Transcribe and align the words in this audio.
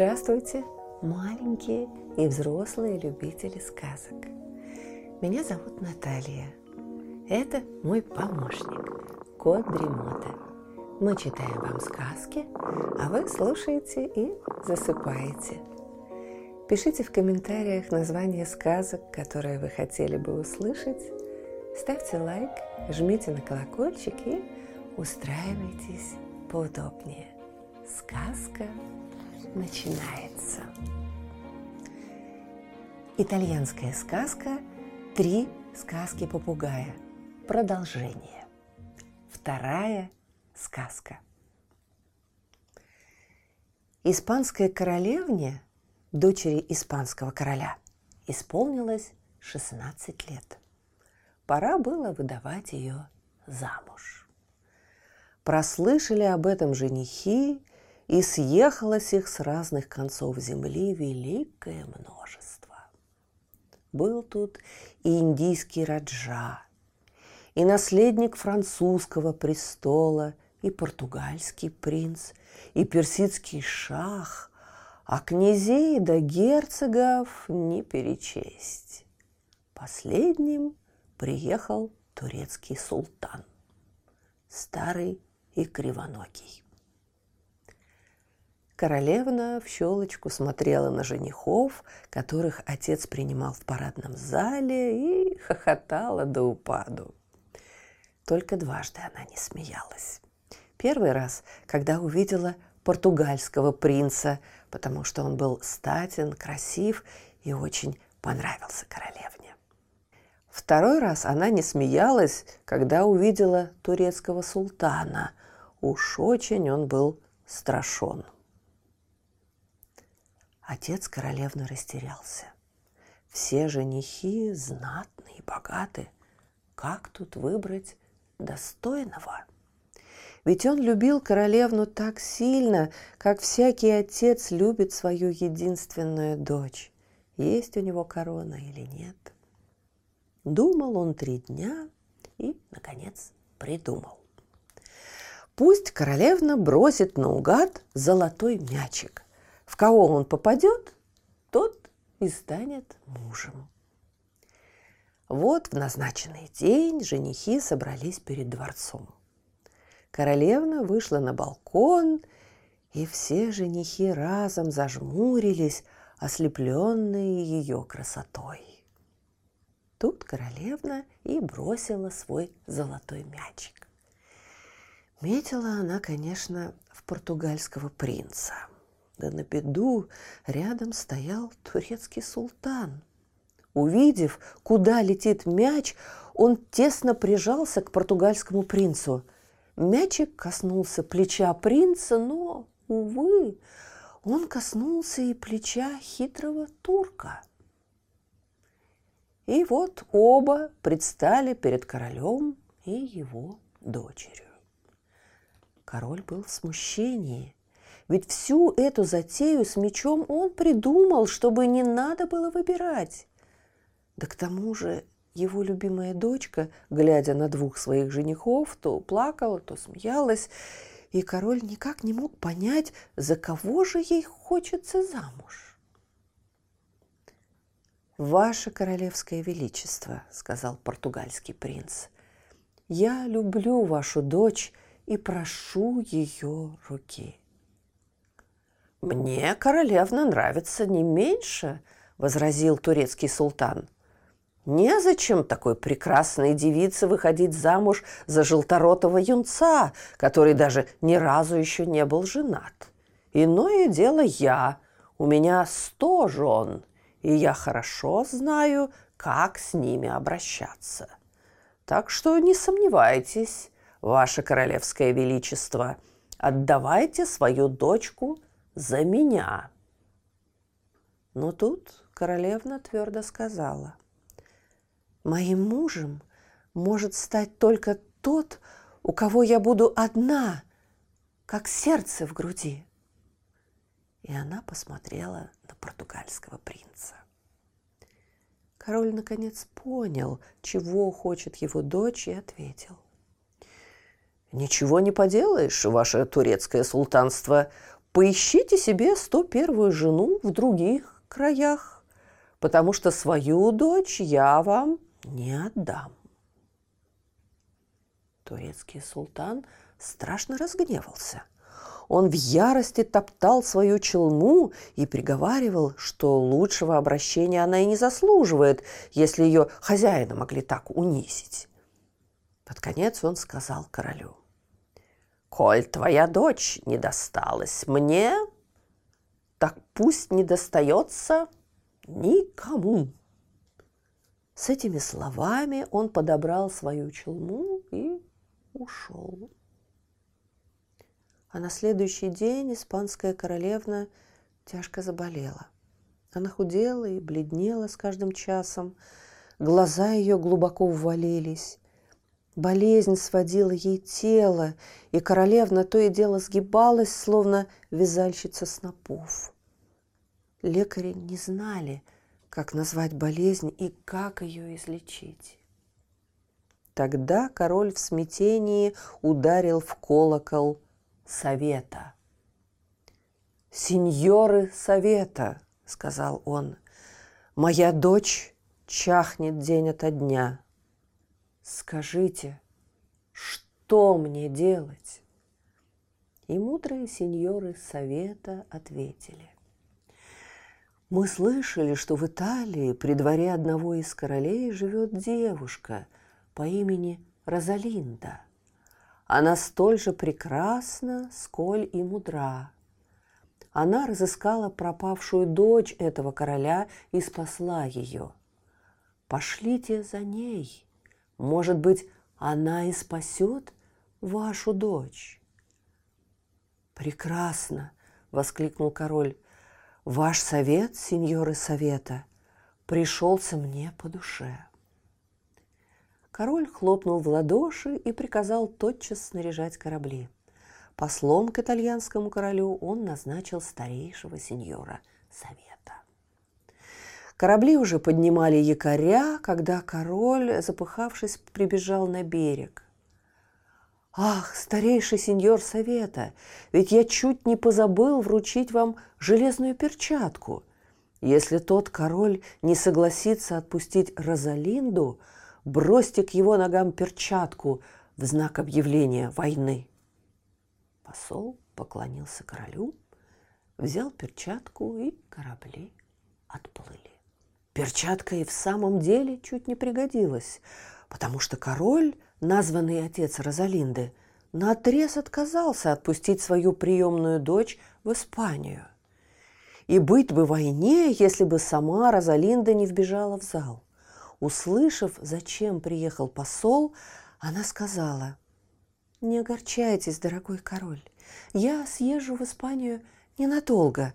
Здравствуйте, 0.00 0.62
маленькие 1.02 1.88
и 2.16 2.28
взрослые 2.28 3.00
любители 3.00 3.58
сказок. 3.58 4.28
Меня 5.20 5.42
зовут 5.42 5.80
Наталья. 5.80 6.46
Это 7.28 7.64
мой 7.82 8.00
помощник, 8.00 9.36
кот 9.38 9.66
Дремота. 9.66 10.28
Мы 11.00 11.16
читаем 11.16 11.58
вам 11.60 11.80
сказки, 11.80 12.46
а 12.54 13.08
вы 13.10 13.26
слушаете 13.26 14.06
и 14.06 14.32
засыпаете. 14.64 15.58
Пишите 16.68 17.02
в 17.02 17.10
комментариях 17.10 17.90
название 17.90 18.46
сказок, 18.46 19.00
которые 19.10 19.58
вы 19.58 19.68
хотели 19.68 20.16
бы 20.16 20.38
услышать. 20.38 21.02
Ставьте 21.76 22.18
лайк, 22.18 22.50
жмите 22.90 23.32
на 23.32 23.40
колокольчик 23.40 24.14
и 24.26 24.44
устраивайтесь 24.96 26.14
поудобнее. 26.48 27.26
Сказка 27.84 28.68
начинается. 29.54 30.62
Итальянская 33.16 33.92
сказка 33.92 34.58
«Три 35.16 35.48
сказки 35.74 36.26
попугая». 36.26 36.94
Продолжение. 37.46 38.46
Вторая 39.30 40.10
сказка. 40.54 41.20
Испанской 44.04 44.68
королевне, 44.68 45.62
дочери 46.12 46.64
испанского 46.68 47.30
короля, 47.30 47.76
исполнилось 48.26 49.12
16 49.40 50.30
лет. 50.30 50.58
Пора 51.46 51.78
было 51.78 52.12
выдавать 52.12 52.72
ее 52.72 53.08
замуж. 53.46 54.28
Прослышали 55.42 56.24
об 56.24 56.46
этом 56.46 56.74
женихи 56.74 57.62
и 58.08 58.22
съехалось 58.22 59.12
их 59.12 59.28
с 59.28 59.40
разных 59.40 59.88
концов 59.88 60.38
земли 60.38 60.94
великое 60.94 61.86
множество. 61.86 62.74
Был 63.92 64.22
тут 64.22 64.58
и 65.02 65.18
индийский 65.18 65.84
раджа, 65.84 66.62
и 67.54 67.64
наследник 67.64 68.36
французского 68.36 69.32
престола, 69.32 70.34
и 70.62 70.70
португальский 70.70 71.70
принц, 71.70 72.32
и 72.74 72.84
персидский 72.84 73.60
шах, 73.60 74.50
а 75.04 75.20
князей 75.20 76.00
да 76.00 76.18
герцогов 76.18 77.44
не 77.48 77.82
перечесть. 77.82 79.04
Последним 79.74 80.76
приехал 81.16 81.92
турецкий 82.14 82.76
султан, 82.76 83.44
старый 84.48 85.22
и 85.54 85.64
кривоногий. 85.64 86.64
Королевна 88.78 89.58
в 89.58 89.66
щелочку 89.66 90.30
смотрела 90.30 90.88
на 90.90 91.02
женихов, 91.02 91.82
которых 92.10 92.60
отец 92.64 93.08
принимал 93.08 93.52
в 93.52 93.64
парадном 93.64 94.16
зале, 94.16 95.32
и 95.32 95.38
хохотала 95.38 96.24
до 96.24 96.44
упаду. 96.44 97.12
Только 98.24 98.56
дважды 98.56 99.00
она 99.00 99.24
не 99.28 99.36
смеялась. 99.36 100.20
Первый 100.76 101.10
раз, 101.10 101.42
когда 101.66 101.98
увидела 101.98 102.54
португальского 102.84 103.72
принца, 103.72 104.38
потому 104.70 105.02
что 105.02 105.24
он 105.24 105.36
был 105.36 105.58
статен, 105.60 106.32
красив 106.32 107.02
и 107.42 107.52
очень 107.52 107.98
понравился 108.20 108.86
королевне. 108.88 109.56
Второй 110.48 111.00
раз 111.00 111.24
она 111.24 111.50
не 111.50 111.62
смеялась, 111.62 112.46
когда 112.64 113.06
увидела 113.06 113.70
турецкого 113.82 114.42
султана. 114.42 115.32
Уж 115.80 116.20
очень 116.20 116.70
он 116.70 116.86
был 116.86 117.18
страшен. 117.44 118.24
Отец 120.68 121.08
королевны 121.08 121.66
растерялся. 121.66 122.44
Все 123.30 123.68
женихи 123.68 124.52
знатные 124.52 125.38
и 125.38 125.42
богаты. 125.42 126.10
Как 126.74 127.08
тут 127.08 127.36
выбрать 127.36 127.96
достойного? 128.38 129.46
Ведь 130.44 130.66
он 130.66 130.78
любил 130.78 131.22
королевну 131.22 131.86
так 131.86 132.20
сильно, 132.20 132.92
как 133.16 133.40
всякий 133.40 133.88
отец 133.88 134.50
любит 134.50 134.92
свою 134.92 135.30
единственную 135.30 136.36
дочь. 136.36 136.92
Есть 137.38 137.78
у 137.78 137.80
него 137.80 138.04
корона 138.04 138.56
или 138.56 138.86
нет? 138.92 139.16
Думал 140.44 140.98
он 140.98 141.14
три 141.14 141.38
дня 141.38 141.88
и, 142.36 142.60
наконец, 142.72 143.32
придумал. 143.58 144.18
Пусть 145.56 145.92
королевна 145.92 146.58
бросит 146.58 147.16
наугад 147.16 147.82
золотой 147.94 148.58
мячик 148.58 149.24
в 149.68 149.76
кого 149.76 150.06
он 150.06 150.24
попадет, 150.24 150.94
тот 151.50 151.78
и 152.20 152.28
станет 152.28 152.96
мужем. 153.06 153.68
Вот 155.28 155.68
в 155.68 155.72
назначенный 155.74 156.50
день 156.58 157.04
женихи 157.04 157.60
собрались 157.60 158.18
перед 158.18 158.48
дворцом. 158.48 159.06
Королевна 160.10 160.82
вышла 160.82 161.18
на 161.18 161.34
балкон, 161.34 162.22
и 162.94 163.04
все 163.04 163.52
женихи 163.52 164.10
разом 164.10 164.70
зажмурились, 164.70 165.84
ослепленные 166.16 167.44
ее 167.44 167.84
красотой. 167.84 168.62
Тут 169.98 170.24
королевна 170.24 171.04
и 171.24 171.40
бросила 171.40 172.08
свой 172.08 172.50
золотой 172.66 173.22
мячик. 173.24 173.86
Метила 175.20 175.72
она, 175.72 176.00
конечно, 176.00 176.74
в 176.90 177.04
португальского 177.04 177.90
принца– 177.90 178.54
да 179.18 179.30
на 179.30 179.42
беду 179.42 180.08
рядом 180.46 180.92
стоял 180.92 181.52
турецкий 181.62 182.22
султан. 182.22 183.02
Увидев, 183.74 184.40
куда 184.62 185.02
летит 185.02 185.46
мяч, 185.46 185.94
он 186.34 186.56
тесно 186.56 187.14
прижался 187.14 187.80
к 187.82 187.90
португальскому 187.90 188.62
принцу. 188.62 189.24
Мячик 189.76 190.34
коснулся 190.36 191.02
плеча 191.02 191.52
принца, 191.54 192.18
но, 192.18 192.66
увы, 192.88 193.58
он 194.24 194.48
коснулся 194.48 195.22
и 195.22 195.34
плеча 195.34 195.98
хитрого 196.00 196.66
турка. 196.82 197.42
И 199.46 199.64
вот 199.64 200.04
оба 200.12 200.70
предстали 200.82 201.54
перед 201.54 201.86
королем 201.86 202.56
и 202.84 202.90
его 202.90 203.58
дочерью. 203.80 204.44
Король 205.84 206.22
был 206.22 206.42
в 206.42 206.50
смущении– 206.50 207.54
ведь 208.08 208.30
всю 208.30 208.72
эту 208.72 209.04
затею 209.04 209.64
с 209.64 209.76
мечом 209.76 210.24
он 210.28 210.50
придумал, 210.50 211.26
чтобы 211.26 211.66
не 211.66 211.82
надо 211.82 212.26
было 212.26 212.50
выбирать. 212.50 213.28
Да 214.16 214.26
к 214.26 214.34
тому 214.34 214.74
же 214.74 215.04
его 215.34 215.62
любимая 215.62 216.14
дочка, 216.14 216.70
глядя 216.90 217.34
на 217.34 217.48
двух 217.48 217.76
своих 217.76 218.10
женихов, 218.10 218.76
то 218.76 218.98
плакала, 218.98 219.60
то 219.60 219.76
смеялась, 219.76 220.48
и 221.12 221.22
король 221.22 221.60
никак 221.62 222.02
не 222.02 222.12
мог 222.12 222.36
понять, 222.38 222.92
за 223.16 223.36
кого 223.36 223.84
же 223.84 223.98
ей 223.98 224.22
хочется 224.22 225.02
замуж. 225.02 225.78
«Ваше 228.16 228.72
королевское 228.72 229.42
величество»,— 229.42 230.24
сказал 230.32 230.76
португальский 230.82 231.54
принц,— 231.54 232.08
«я 232.88 233.26
люблю 233.28 233.84
вашу 233.84 234.22
дочь 234.22 234.72
и 235.06 235.16
прошу 235.16 236.00
ее 236.00 236.76
руки». 236.88 237.38
«Мне 239.00 239.54
королевна 239.54 240.24
нравится 240.24 240.84
не 240.84 241.04
меньше»,– 241.04 241.80
возразил 242.18 242.76
турецкий 242.76 243.28
султан. 243.28 243.88
«Незачем 244.66 245.44
такой 245.44 245.76
прекрасной 245.76 246.52
девице 246.52 247.06
выходить 247.06 247.54
замуж 247.54 248.02
за 248.26 248.42
желторотого 248.42 249.18
юнца, 249.18 249.92
который 250.16 250.54
даже 250.54 250.88
ни 251.00 251.14
разу 251.14 251.56
еще 251.56 251.86
не 251.86 252.04
был 252.04 252.24
женат. 252.24 252.90
Иное 253.32 253.86
дело 253.86 254.20
я. 254.20 254.78
У 255.16 255.26
меня 255.26 255.64
сто 255.66 256.26
жен, 256.26 256.84
и 257.22 257.32
я 257.32 257.54
хорошо 257.54 258.24
знаю, 258.24 258.90
как 259.16 259.58
с 259.58 259.74
ними 259.74 260.08
обращаться. 260.08 261.08
Так 261.84 262.10
что 262.10 262.36
не 262.38 262.52
сомневайтесь, 262.52 263.70
ваше 264.00 264.42
королевское 264.42 265.12
величество, 265.12 265.98
отдавайте 266.36 267.26
свою 267.26 267.68
дочку– 267.68 268.40
за 268.78 269.04
меня. 269.04 269.72
Но 271.34 271.50
тут 271.50 272.04
королевна 272.14 272.78
твердо 272.78 273.22
сказала, 273.22 273.96
моим 275.24 275.68
мужем 275.68 276.22
может 276.74 277.14
стать 277.14 277.58
только 277.58 277.98
тот, 278.20 278.60
у 279.02 279.12
кого 279.12 279.42
я 279.42 279.58
буду 279.58 279.92
одна, 279.96 280.62
как 281.44 281.66
сердце 281.66 282.24
в 282.24 282.32
груди. 282.32 282.86
И 284.22 284.32
она 284.32 284.62
посмотрела 284.62 285.50
на 285.68 285.74
португальского 285.80 286.58
принца. 286.58 287.14
Король 288.76 289.12
наконец 289.12 289.66
понял, 289.74 290.40
чего 290.62 291.10
хочет 291.10 291.56
его 291.56 291.82
дочь, 291.82 292.28
и 292.28 292.32
ответил. 292.32 292.96
«Ничего 294.52 295.00
не 295.00 295.10
поделаешь, 295.10 295.84
ваше 295.84 296.24
турецкое 296.24 296.84
султанство. 296.84 297.70
Поищите 298.12 298.76
себе 298.76 299.14
101-ю 299.14 299.92
жену 299.92 300.40
в 300.42 300.50
других 300.50 301.22
краях, 301.28 302.04
потому 302.60 302.92
что 302.92 303.10
свою 303.10 303.72
дочь 303.72 304.20
я 304.20 304.62
вам 304.62 304.98
не 305.24 305.54
отдам. 305.54 306.12
Турецкий 308.44 309.02
султан 309.02 309.66
страшно 309.98 310.56
разгневался. 310.56 311.42
Он 312.08 312.30
в 312.30 312.32
ярости 312.32 313.04
топтал 313.04 313.62
свою 313.62 313.98
челму 313.98 314.72
и 314.96 315.04
приговаривал, 315.04 315.92
что 315.98 316.40
лучшего 316.40 316.96
обращения 316.96 317.62
она 317.62 317.80
и 317.80 317.84
не 317.84 317.96
заслуживает, 317.96 318.82
если 319.12 319.42
ее 319.42 319.68
хозяина 319.80 320.34
могли 320.34 320.62
так 320.62 320.90
унизить. 320.90 321.68
Под 322.64 322.80
конец 322.80 323.22
он 323.24 323.36
сказал 323.36 323.86
королю, 323.90 324.37
«Коль 325.48 325.84
твоя 325.84 326.26
дочь 326.26 326.80
не 326.86 326.98
досталась 326.98 327.86
мне, 327.86 328.34
так 329.58 329.78
пусть 329.94 330.30
не 330.30 330.44
достается 330.44 331.48
никому». 332.06 333.08
С 334.54 334.68
этими 334.68 334.98
словами 334.98 335.86
он 335.90 336.08
подобрал 336.08 336.68
свою 336.68 337.10
челму 337.12 337.80
и 337.92 338.20
ушел. 338.72 339.50
А 341.50 341.60
на 341.60 341.70
следующий 341.70 342.28
день 342.28 342.74
испанская 342.74 343.34
королевна 343.34 344.08
тяжко 344.64 345.00
заболела. 345.00 345.68
Она 346.32 346.50
худела 346.50 347.06
и 347.06 347.20
бледнела 347.20 347.86
с 347.86 347.96
каждым 347.96 348.32
часом, 348.32 348.96
глаза 349.58 350.10
ее 350.10 350.38
глубоко 350.38 350.86
ввалились. 350.86 351.78
Болезнь 352.58 353.16
сводила 353.16 353.70
ей 353.70 353.98
тело, 353.98 354.74
и 355.12 355.20
королевна 355.20 355.84
то 355.84 355.96
и 355.96 356.10
дело 356.10 356.38
сгибалась, 356.38 357.14
словно 357.14 357.66
вязальщица 357.90 358.66
снопов. 358.66 359.54
Лекари 360.60 361.14
не 361.14 361.38
знали– 361.38 362.02
как 362.58 362.74
назвать 362.74 363.12
болезнь 363.12 363.72
и 363.78 363.90
как 364.04 364.42
ее 364.42 364.74
излечить. 364.74 365.58
Тогда 366.94 367.48
король 367.48 367.94
в 367.94 367.98
смятении 367.98 368.94
ударил 369.22 369.80
в 369.80 369.94
колокол 369.94 370.80
совета. 371.24 372.14
«Сеньоры 373.70 374.72
совета»,— 374.74 375.60
сказал 375.84 376.42
он,— 376.44 376.76
«моя 377.54 377.92
дочь 377.92 378.54
чахнет 378.86 379.58
день 379.58 379.90
ото 379.90 380.10
дня. 380.10 380.60
Скажите, 381.70 382.58
что 383.30 384.16
мне 384.16 384.48
делать?» 384.48 385.20
И 386.46 386.58
мудрые 386.58 387.06
сеньоры 387.06 387.74
совета 387.74 388.64
ответили. 388.70 389.50
Мы 391.10 391.28
слышали, 391.28 391.92
что 391.92 392.16
в 392.16 392.24
Италии 392.24 392.94
при 392.94 393.12
дворе 393.12 393.52
одного 393.52 393.96
из 393.96 394.14
королей 394.14 394.72
живет 394.72 395.14
девушка 395.14 396.06
по 396.54 396.66
имени 396.66 397.22
Розалинда. 397.44 398.40
Она 399.26 399.54
столь 399.54 399.98
же 399.98 400.14
прекрасна, 400.14 401.30
сколь 401.30 401.86
и 401.92 402.02
мудра. 402.02 402.72
Она 403.72 404.06
разыскала 404.06 404.70
пропавшую 404.70 405.46
дочь 405.46 405.94
этого 405.98 406.32
короля 406.32 406.88
и 407.12 407.20
спасла 407.20 407.84
ее. 407.84 408.32
Пошлите 409.28 410.02
за 410.02 410.20
ней. 410.20 410.87
Может 411.38 411.78
быть, 411.78 412.06
она 412.36 412.86
и 412.86 412.92
спасет 412.92 413.72
вашу 414.20 414.72
дочь. 414.72 415.40
Прекрасно, 416.94 417.92
воскликнул 418.30 418.90
король. 418.90 419.36
Ваш 420.04 420.40
совет, 420.40 420.96
сеньоры 420.96 421.54
совета, 421.54 422.24
пришелся 422.86 423.56
мне 423.56 423.92
по 423.98 424.08
душе. 424.08 424.58
Король 426.30 426.66
хлопнул 426.66 427.20
в 427.20 427.28
ладоши 427.28 427.96
и 427.96 428.12
приказал 428.12 428.68
тотчас 428.68 429.26
снаряжать 429.26 429.76
корабли. 429.76 430.28
Послом 430.96 431.48
к 431.48 431.58
итальянскому 431.58 432.30
королю 432.30 432.76
он 432.76 433.04
назначил 433.04 433.60
старейшего 433.60 434.38
сеньора 434.38 435.00
совета. 435.30 435.67
Корабли 437.38 437.76
уже 437.76 438.00
поднимали 438.00 438.56
якоря, 438.56 439.38
когда 439.38 439.80
король, 439.80 440.60
запыхавшись, 440.60 441.36
прибежал 441.52 442.08
на 442.08 442.24
берег. 442.24 442.82
«Ах, 444.12 444.56
старейший 444.56 445.18
сеньор 445.18 445.60
совета, 445.60 446.32
ведь 446.72 446.90
я 446.90 447.04
чуть 447.04 447.46
не 447.46 447.54
позабыл 447.54 448.22
вручить 448.22 448.72
вам 448.72 448.96
железную 449.20 449.76
перчатку. 449.76 450.64
Если 451.20 451.58
тот 451.58 451.90
король 451.90 452.42
не 452.60 452.74
согласится 452.74 453.56
отпустить 453.56 454.18
Розалинду, 454.18 455.20
бросьте 455.64 456.24
к 456.24 456.30
его 456.30 456.56
ногам 456.56 456.90
перчатку 456.90 457.82
в 458.16 458.24
знак 458.24 458.58
объявления 458.58 459.30
войны». 459.36 459.86
Посол 461.04 461.56
поклонился 461.76 462.42
королю, 462.42 462.96
взял 463.76 464.10
перчатку, 464.10 464.98
и 464.98 465.12
корабли 465.30 465.92
отплыли. 466.48 467.07
Перчатка 467.78 468.34
и 468.34 468.42
в 468.42 468.50
самом 468.50 468.98
деле 468.98 469.38
чуть 469.38 469.68
не 469.68 469.76
пригодилась, 469.76 470.60
потому 471.08 471.38
что 471.38 471.56
король 471.56 472.16
названный 472.40 473.06
отец 473.06 473.38
Розалинды, 473.38 474.12
наотрез 474.52 475.16
отказался 475.16 475.92
отпустить 475.92 476.40
свою 476.40 476.72
приемную 476.72 477.38
дочь 477.38 477.78
в 478.02 478.10
Испанию. 478.10 478.84
И 479.86 480.00
быть 480.00 480.32
бы 480.32 480.44
войне, 480.44 481.12
если 481.12 481.44
бы 481.44 481.60
сама 481.60 482.10
Розалинда 482.10 482.74
не 482.74 482.84
вбежала 482.84 483.38
в 483.38 483.44
зал. 483.44 483.84
Услышав, 484.40 485.12
зачем 485.22 485.80
приехал 485.80 486.26
посол, 486.26 486.96
она 487.38 487.62
сказала, 487.62 488.38
«Не 489.20 489.38
огорчайтесь, 489.38 490.18
дорогой 490.18 490.58
король, 490.58 491.04
я 491.52 491.86
съезжу 491.86 492.34
в 492.34 492.42
Испанию 492.42 493.02
ненадолго. 493.38 494.14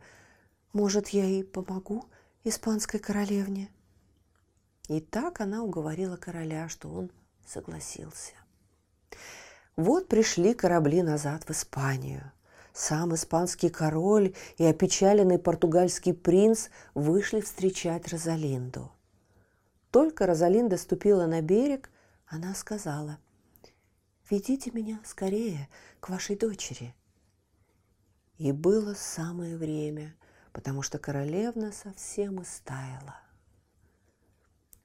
Может, 0.74 1.07
я 1.10 1.24
и 1.24 1.44
помогу 1.44 2.04
испанской 2.44 3.00
королевне?» 3.00 3.69
И 4.90 5.00
так 5.00 5.42
она 5.42 5.63
уговорила 5.63 6.18
короля, 6.18 6.67
что 6.67 6.89
он 6.89 7.12
согласился. 7.46 8.34
Вот 9.75 10.08
пришли 10.08 10.53
корабли 10.53 11.01
назад 11.01 11.44
в 11.46 11.51
Испанию. 11.51 12.32
Сам 12.74 13.13
испанский 13.13 13.70
король 13.70 14.36
и 14.58 14.65
опечаленный 14.65 15.39
португальский 15.39 16.13
принц 16.13 16.70
вышли 16.94 17.41
встречать 17.41 18.08
Розалинду. 18.08 18.91
Только 19.91 20.25
Розалинда 20.25 20.77
ступила 20.77 21.27
на 21.27 21.41
берег, 21.41 21.91
она 22.25 22.56
сказала, 22.56 23.20
«Ведите 24.29 24.72
меня 24.72 25.00
скорее 25.06 25.70
к 26.00 26.10
вашей 26.10 26.36
дочери». 26.36 26.96
И 28.38 28.51
было 28.51 28.96
самое 28.96 29.56
время, 29.56 30.15
потому 30.53 30.83
что 30.83 31.00
королевна 31.00 31.72
совсем 31.72 32.41
истаяла. 32.41 33.19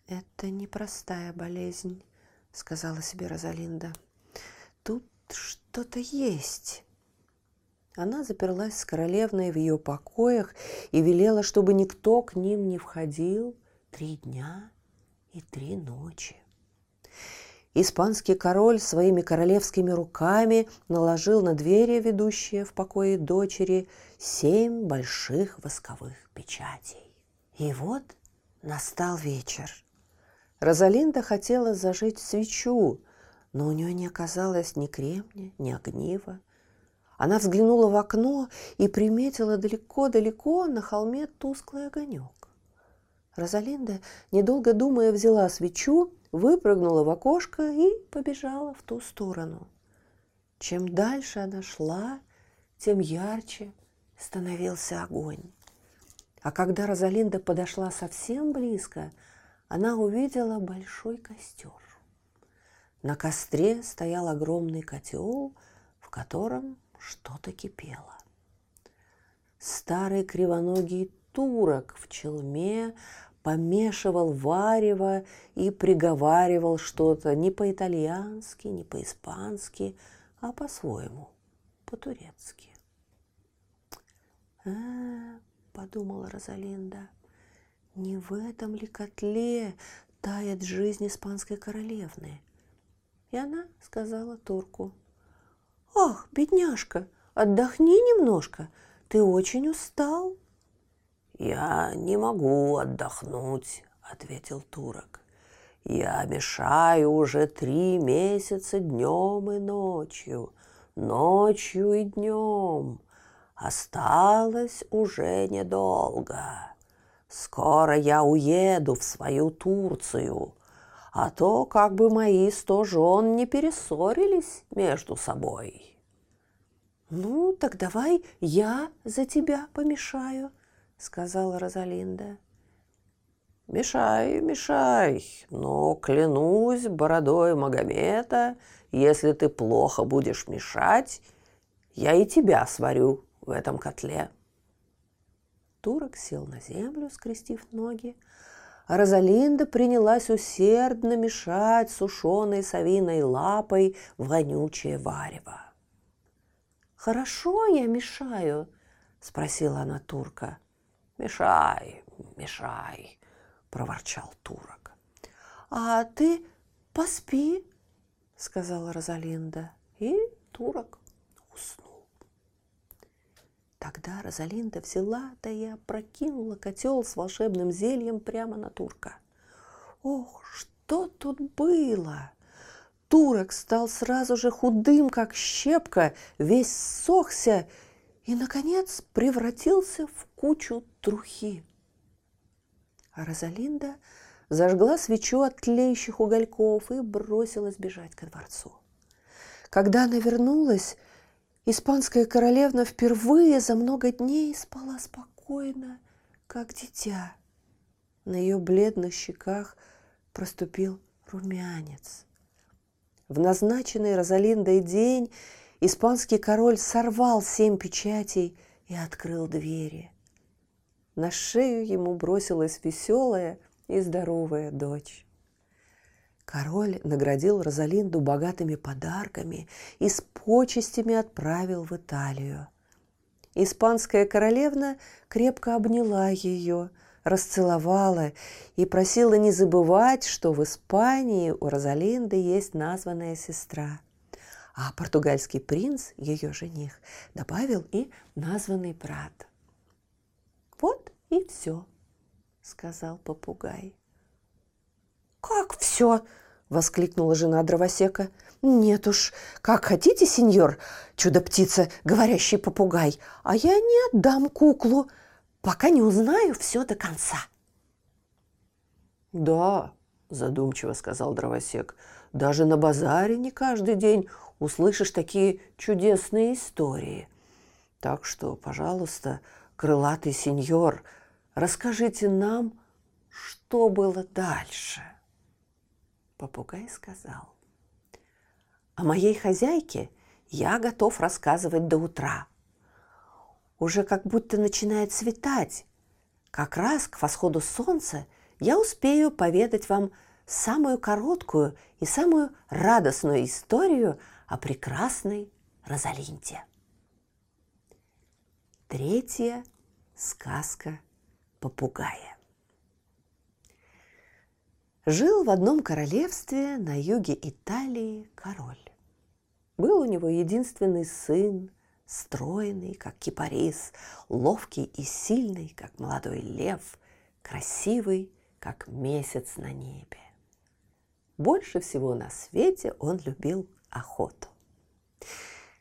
Это 0.08 0.48
непростая 0.48 1.32
болезнь, 1.34 2.02
сказала 2.50 3.02
себе 3.02 3.26
Розалинда. 3.26 3.92
Тут 4.82 5.04
что-то 5.30 6.00
есть. 6.00 6.82
Она 7.94 8.24
заперлась 8.24 8.78
с 8.78 8.84
королевной 8.84 9.52
в 9.52 9.56
ее 9.56 9.78
покоях 9.78 10.54
и 10.92 11.02
велела, 11.02 11.42
чтобы 11.42 11.74
никто 11.74 12.22
к 12.22 12.36
ним 12.36 12.68
не 12.68 12.78
входил 12.78 13.54
три 13.90 14.16
дня 14.16 14.70
и 15.32 15.42
три 15.42 15.76
ночи. 15.76 16.36
Испанский 17.80 18.34
король 18.34 18.80
своими 18.80 19.20
королевскими 19.22 19.90
руками 19.90 20.68
наложил 20.88 21.42
на 21.42 21.54
двери, 21.54 22.00
ведущие 22.00 22.64
в 22.64 22.72
покое 22.72 23.18
дочери, 23.18 23.88
семь 24.18 24.84
больших 24.84 25.58
восковых 25.62 26.30
печатей. 26.34 27.14
И 27.58 27.72
вот 27.72 28.02
настал 28.62 29.16
вечер– 29.16 29.70
Розалинда 30.60 31.22
хотела 31.22 31.72
зажечь 31.72 32.18
свечу, 32.18 33.00
но 33.52 33.68
у 33.68 33.72
нее 33.72 33.94
не 33.94 34.08
оказалось 34.08 34.74
ни 34.74 34.88
кремня, 34.88 35.52
ни 35.58 35.70
огнива. 35.70 36.40
Она 37.16 37.38
взглянула 37.38 37.88
в 37.88 37.96
окно 37.96 38.48
и 38.76 38.88
приметила 38.88 39.56
далеко-далеко 39.56 40.66
на 40.66 40.80
холме 40.80 41.26
тусклый 41.26 41.86
огонек. 41.86 42.48
Розалинда, 43.36 44.00
недолго 44.32 44.72
думая, 44.72 45.12
взяла 45.12 45.48
свечу, 45.48 46.12
выпрыгнула 46.32 47.04
в 47.04 47.10
окошко 47.10 47.62
и 47.62 47.88
побежала 48.10 48.74
в 48.74 48.82
ту 48.82 49.00
сторону. 49.00 49.68
Чем 50.58 50.88
дальше 50.88 51.38
она 51.38 51.62
шла, 51.62 52.20
тем 52.78 52.98
ярче 52.98 53.72
становился 54.18 55.02
огонь. 55.02 55.52
А 56.42 56.50
когда 56.50 56.86
Розалинда 56.86 57.38
подошла 57.38 57.90
совсем 57.90 58.52
близко– 58.52 59.12
она 59.68 59.96
увидела 59.96 60.58
большой 60.58 61.18
костер. 61.18 61.70
На 63.02 63.16
костре 63.16 63.82
стоял 63.82 64.28
огромный 64.28 64.80
котел, 64.80 65.54
в 66.00 66.08
котором 66.08 66.78
что-то 66.98 67.52
кипело. 67.52 68.16
старый 69.58 70.24
кривоногий 70.24 71.12
турок 71.32 71.94
в 71.98 72.08
челме 72.08 72.94
помешивал 73.48 74.34
варево 74.34 75.24
и 75.54 75.70
приговаривал 75.70 76.76
что-то 76.76 77.34
не 77.34 77.50
по-итальянски, 77.50 78.66
не 78.66 78.84
по-испански, 78.84 79.96
а 80.42 80.52
по-своему, 80.52 81.30
по-турецки. 81.86 82.68
«А,— 84.66 85.38
подумала 85.72 86.28
Розалинда,— 86.28 87.08
не 87.94 88.18
в 88.18 88.34
этом 88.34 88.74
ли 88.74 88.86
котле 88.86 89.74
тает 90.20 90.62
жизнь 90.62 91.06
испанской 91.06 91.56
королевны? 91.56 92.42
И 93.30 93.38
она 93.38 93.66
сказала 93.80 94.36
турку, 94.36 94.92
«Ах, 95.96 96.28
бедняжка, 96.32 97.08
отдохни 97.32 97.94
немножко, 97.94 98.68
ты 99.08 99.22
очень 99.22 99.70
устал». 99.70 100.36
«Я 101.38 101.92
не 101.94 102.16
могу 102.16 102.78
отдохнуть»,— 102.78 103.84
ответил 104.02 104.60
турок. 104.60 105.20
«Я 105.84 106.24
мешаю 106.24 107.12
уже 107.12 107.46
три 107.46 107.98
месяца 107.98 108.80
днем 108.80 109.48
и 109.52 109.60
ночью, 109.60 110.52
ночью 110.96 111.92
и 111.92 112.04
днем. 112.04 113.00
Осталось 113.54 114.82
уже 114.90 115.46
недолго. 115.46 116.42
Скоро 117.28 117.96
я 117.96 118.24
уеду 118.24 118.94
в 118.94 119.04
свою 119.04 119.50
Турцию, 119.50 120.54
а 121.12 121.30
то 121.30 121.66
как 121.66 121.94
бы 121.94 122.10
мои 122.10 122.50
сто 122.50 122.82
жен 122.82 123.36
не 123.36 123.46
перессорились 123.46 124.64
между 124.70 125.14
собой. 125.14 125.96
«Ну, 127.10 127.52
так 127.52 127.78
давай 127.78 128.24
я 128.40 128.90
за 129.04 129.24
тебя 129.24 129.68
помешаю»,— 129.72 130.50
сказала 130.98 131.58
Розалинда. 131.58 132.36
«Мешай, 133.68 134.40
мешай, 134.40 135.24
но 135.50 135.94
клянусь 135.94 136.88
бородой 136.88 137.54
Магомета, 137.54 138.56
если 138.90 139.32
ты 139.32 139.48
плохо 139.48 140.04
будешь 140.04 140.48
мешать, 140.48 141.22
я 141.92 142.14
и 142.14 142.24
тебя 142.24 142.66
сварю 142.66 143.24
в 143.40 143.50
этом 143.50 143.78
котле». 143.78 144.30
Турок 145.80 146.16
сел 146.16 146.46
на 146.46 146.60
землю, 146.60 147.08
скрестив 147.10 147.70
ноги, 147.70 148.16
а 148.86 148.96
Розалинда 148.96 149.66
принялась 149.66 150.30
усердно 150.30 151.16
мешать 151.16 151.90
сушеной 151.90 152.62
совиной 152.62 153.22
лапой 153.22 153.96
вонючее 154.16 154.98
варево. 154.98 155.60
«Хорошо 156.96 157.66
я 157.66 157.86
мешаю?»– 157.86 158.66
спросила 159.20 159.80
она 159.80 160.00
турка. 160.00 160.58
«Мешай, 161.18 162.04
мешай»,– 162.36 163.18
проворчал 163.70 164.32
турок. 164.42 164.92
«А 165.68 166.04
ты 166.04 166.46
поспи»,– 166.92 167.66
сказала 168.36 168.92
Розалинда. 168.92 169.72
И 169.98 170.16
турок 170.52 171.00
уснул. 171.52 172.06
Тогда 173.80 174.22
Розалинда 174.22 174.80
взяла, 174.80 175.32
да 175.42 175.50
и 175.50 175.64
опрокинула 175.66 176.54
котел 176.54 177.02
с 177.02 177.16
волшебным 177.16 177.72
зельем 177.72 178.20
прямо 178.20 178.56
на 178.56 178.70
турка. 178.70 179.16
Ох, 180.04 180.44
что 180.54 181.08
тут 181.08 181.40
было! 181.40 182.30
Турок 183.08 183.52
стал 183.52 183.88
сразу 183.88 184.36
же 184.36 184.50
худым, 184.50 185.10
как 185.10 185.34
щепка, 185.34 186.14
весь 186.38 186.74
сохся 186.74 187.66
и, 188.28 188.34
наконец, 188.34 189.02
превратился 189.14 190.06
в 190.06 190.26
кучу 190.36 190.84
трухи. 191.00 191.64
А 193.12 193.24
Розалинда 193.24 193.96
зажгла 194.50 194.98
свечу 194.98 195.40
от 195.40 195.56
тлеющих 195.56 196.20
угольков 196.20 196.90
и 196.90 197.00
бросилась 197.00 197.78
бежать 197.78 198.14
ко 198.14 198.26
дворцу. 198.26 198.74
Когда 199.70 200.04
она 200.04 200.18
вернулась, 200.18 200.98
Испанская 201.64 202.26
королевна 202.26 202.84
впервые 202.84 203.60
за 203.60 203.74
много 203.74 204.12
дней 204.12 204.54
спала 204.54 204.98
спокойно, 204.98 205.98
как 206.46 206.74
дитя. 206.74 207.32
На 208.26 208.36
ее 208.36 208.58
бледных 208.58 209.14
щеках 209.14 209.74
проступил 210.34 211.00
румянец. 211.30 212.26
В 213.28 213.38
назначенный 213.38 214.16
Розалиндой 214.16 214.80
день 214.80 215.30
испанский 215.80 216.38
король 216.38 216.78
сорвал 216.78 217.42
семь 217.42 217.78
печатей 217.78 218.56
и 218.86 218.94
открыл 218.94 219.46
двери. 219.46 220.10
На 221.14 221.30
шею 221.30 221.86
ему 221.86 222.14
бросилась 222.14 222.80
веселая 222.82 223.58
и 223.88 224.00
здоровая 224.00 224.70
дочь. 224.70 225.26
Король 226.44 227.00
наградил 227.04 227.60
Розалинду 227.60 228.20
богатыми 228.20 228.74
подарками 228.74 229.68
и 229.98 230.08
с 230.08 230.22
почестями 230.22 231.14
отправил 231.14 231.84
в 231.84 231.92
Италию. 231.92 232.68
Испанская 233.54 234.24
королевна 234.24 234.96
крепко 235.28 235.74
обняла 235.74 236.28
ее, 236.30 236.90
расцеловала 237.24 238.32
и 238.76 238.86
просила 238.86 239.34
не 239.34 239.50
забывать, 239.50 240.24
что 240.24 240.52
в 240.52 240.62
Испании 240.62 241.50
у 241.50 241.68
Розалинды 241.68 242.36
есть 242.36 242.72
названная 242.72 243.34
сестра. 243.34 244.00
А 244.80 244.92
португальский 244.92 245.58
принц, 245.58 246.12
ее 246.16 246.52
жених, 246.52 247.00
добавил 247.34 247.84
и 247.90 248.12
названный 248.36 248.92
брат. 248.92 249.48
«Вот 250.80 251.10
и 251.30 251.44
все»,— 251.48 251.84
сказал 252.62 253.18
попугай. 253.18 253.96
«Как 255.40 255.76
все?»– 255.78 256.24
воскликнула 256.68 257.34
жена 257.34 257.60
дровосека. 257.64 258.30
«Нет 258.62 259.08
уж, 259.08 259.32
как 259.62 259.84
хотите, 259.84 260.26
сеньор, 260.26 260.78
чудо-птица, 261.16 261.90
говорящий 262.04 262.56
попугай, 262.56 263.18
а 263.42 263.56
я 263.56 263.74
не 263.74 264.16
отдам 264.16 264.48
куклу, 264.48 265.10
пока 265.60 265.90
не 265.90 266.02
узнаю 266.02 266.54
все 266.54 266.84
до 266.84 266.94
конца». 266.94 267.38
«Да»,– 269.32 269.92
задумчиво 270.30 270.92
сказал 270.92 271.34
дровосек,– 271.34 271.96
«даже 272.32 272.64
на 272.64 272.76
базаре 272.76 273.36
не 273.36 273.50
каждый 273.50 273.96
день 273.96 274.28
услышишь 274.58 275.10
такие 275.10 275.60
чудесные 275.76 276.54
истории. 276.54 277.28
Так 278.00 278.24
что, 278.24 278.56
пожалуйста, 278.56 279.40
крылатый 279.76 280.32
сеньор, 280.32 281.02
расскажите 281.54 282.28
нам, 282.28 282.78
что 283.28 283.88
было 283.88 284.24
дальше». 284.24 285.02
Попугай 286.36 286.88
сказал, 286.88 287.54
«О 288.94 289.04
моей 289.04 289.34
хозяйке 289.34 290.10
я 290.50 290.78
готов 290.78 291.20
рассказывать 291.20 291.88
до 291.88 291.98
утра. 291.98 292.46
Уже 293.78 294.02
как 294.02 294.24
будто 294.24 294.58
начинает 294.58 295.12
светать. 295.12 295.84
Как 296.50 296.76
раз 296.76 297.06
к 297.06 297.20
восходу 297.20 297.60
солнца 297.60 298.26
я 298.58 298.78
успею 298.78 299.30
поведать 299.30 299.88
вам 299.88 300.10
самую 300.46 300.98
короткую 300.98 301.76
и 302.00 302.06
самую 302.06 302.50
радостную 302.70 303.44
историю 303.44 304.18
о 304.48 304.56
прекрасной 304.56 305.52
Розалинде. 305.84 306.64
Третья 308.88 309.62
сказка 310.16 311.00
попугая. 311.60 312.38
Жил 315.04 315.44
в 315.44 315.50
одном 315.50 315.82
королевстве 315.82 316.78
на 316.78 316.98
юге 316.98 317.38
Италии 317.40 318.30
король. 318.34 318.82
Был 319.76 320.00
у 320.00 320.04
него 320.06 320.28
единственный 320.28 321.04
сын, 321.04 321.70
стройный, 322.06 322.94
как 322.94 323.16
кипарис, 323.18 323.92
ловкий 324.30 324.84
и 324.84 325.02
сильный, 325.02 325.74
как 325.76 325.98
молодой 325.98 326.40
лев, 326.40 326.98
красивый, 327.42 328.32
как 328.60 328.88
месяц 328.88 329.56
на 329.56 329.72
небе. 329.72 330.18
Больше 331.36 331.80
всего 331.80 332.14
на 332.14 332.30
свете 332.30 332.94
он 332.98 333.18
любил 333.24 333.68
охоту. 333.90 334.48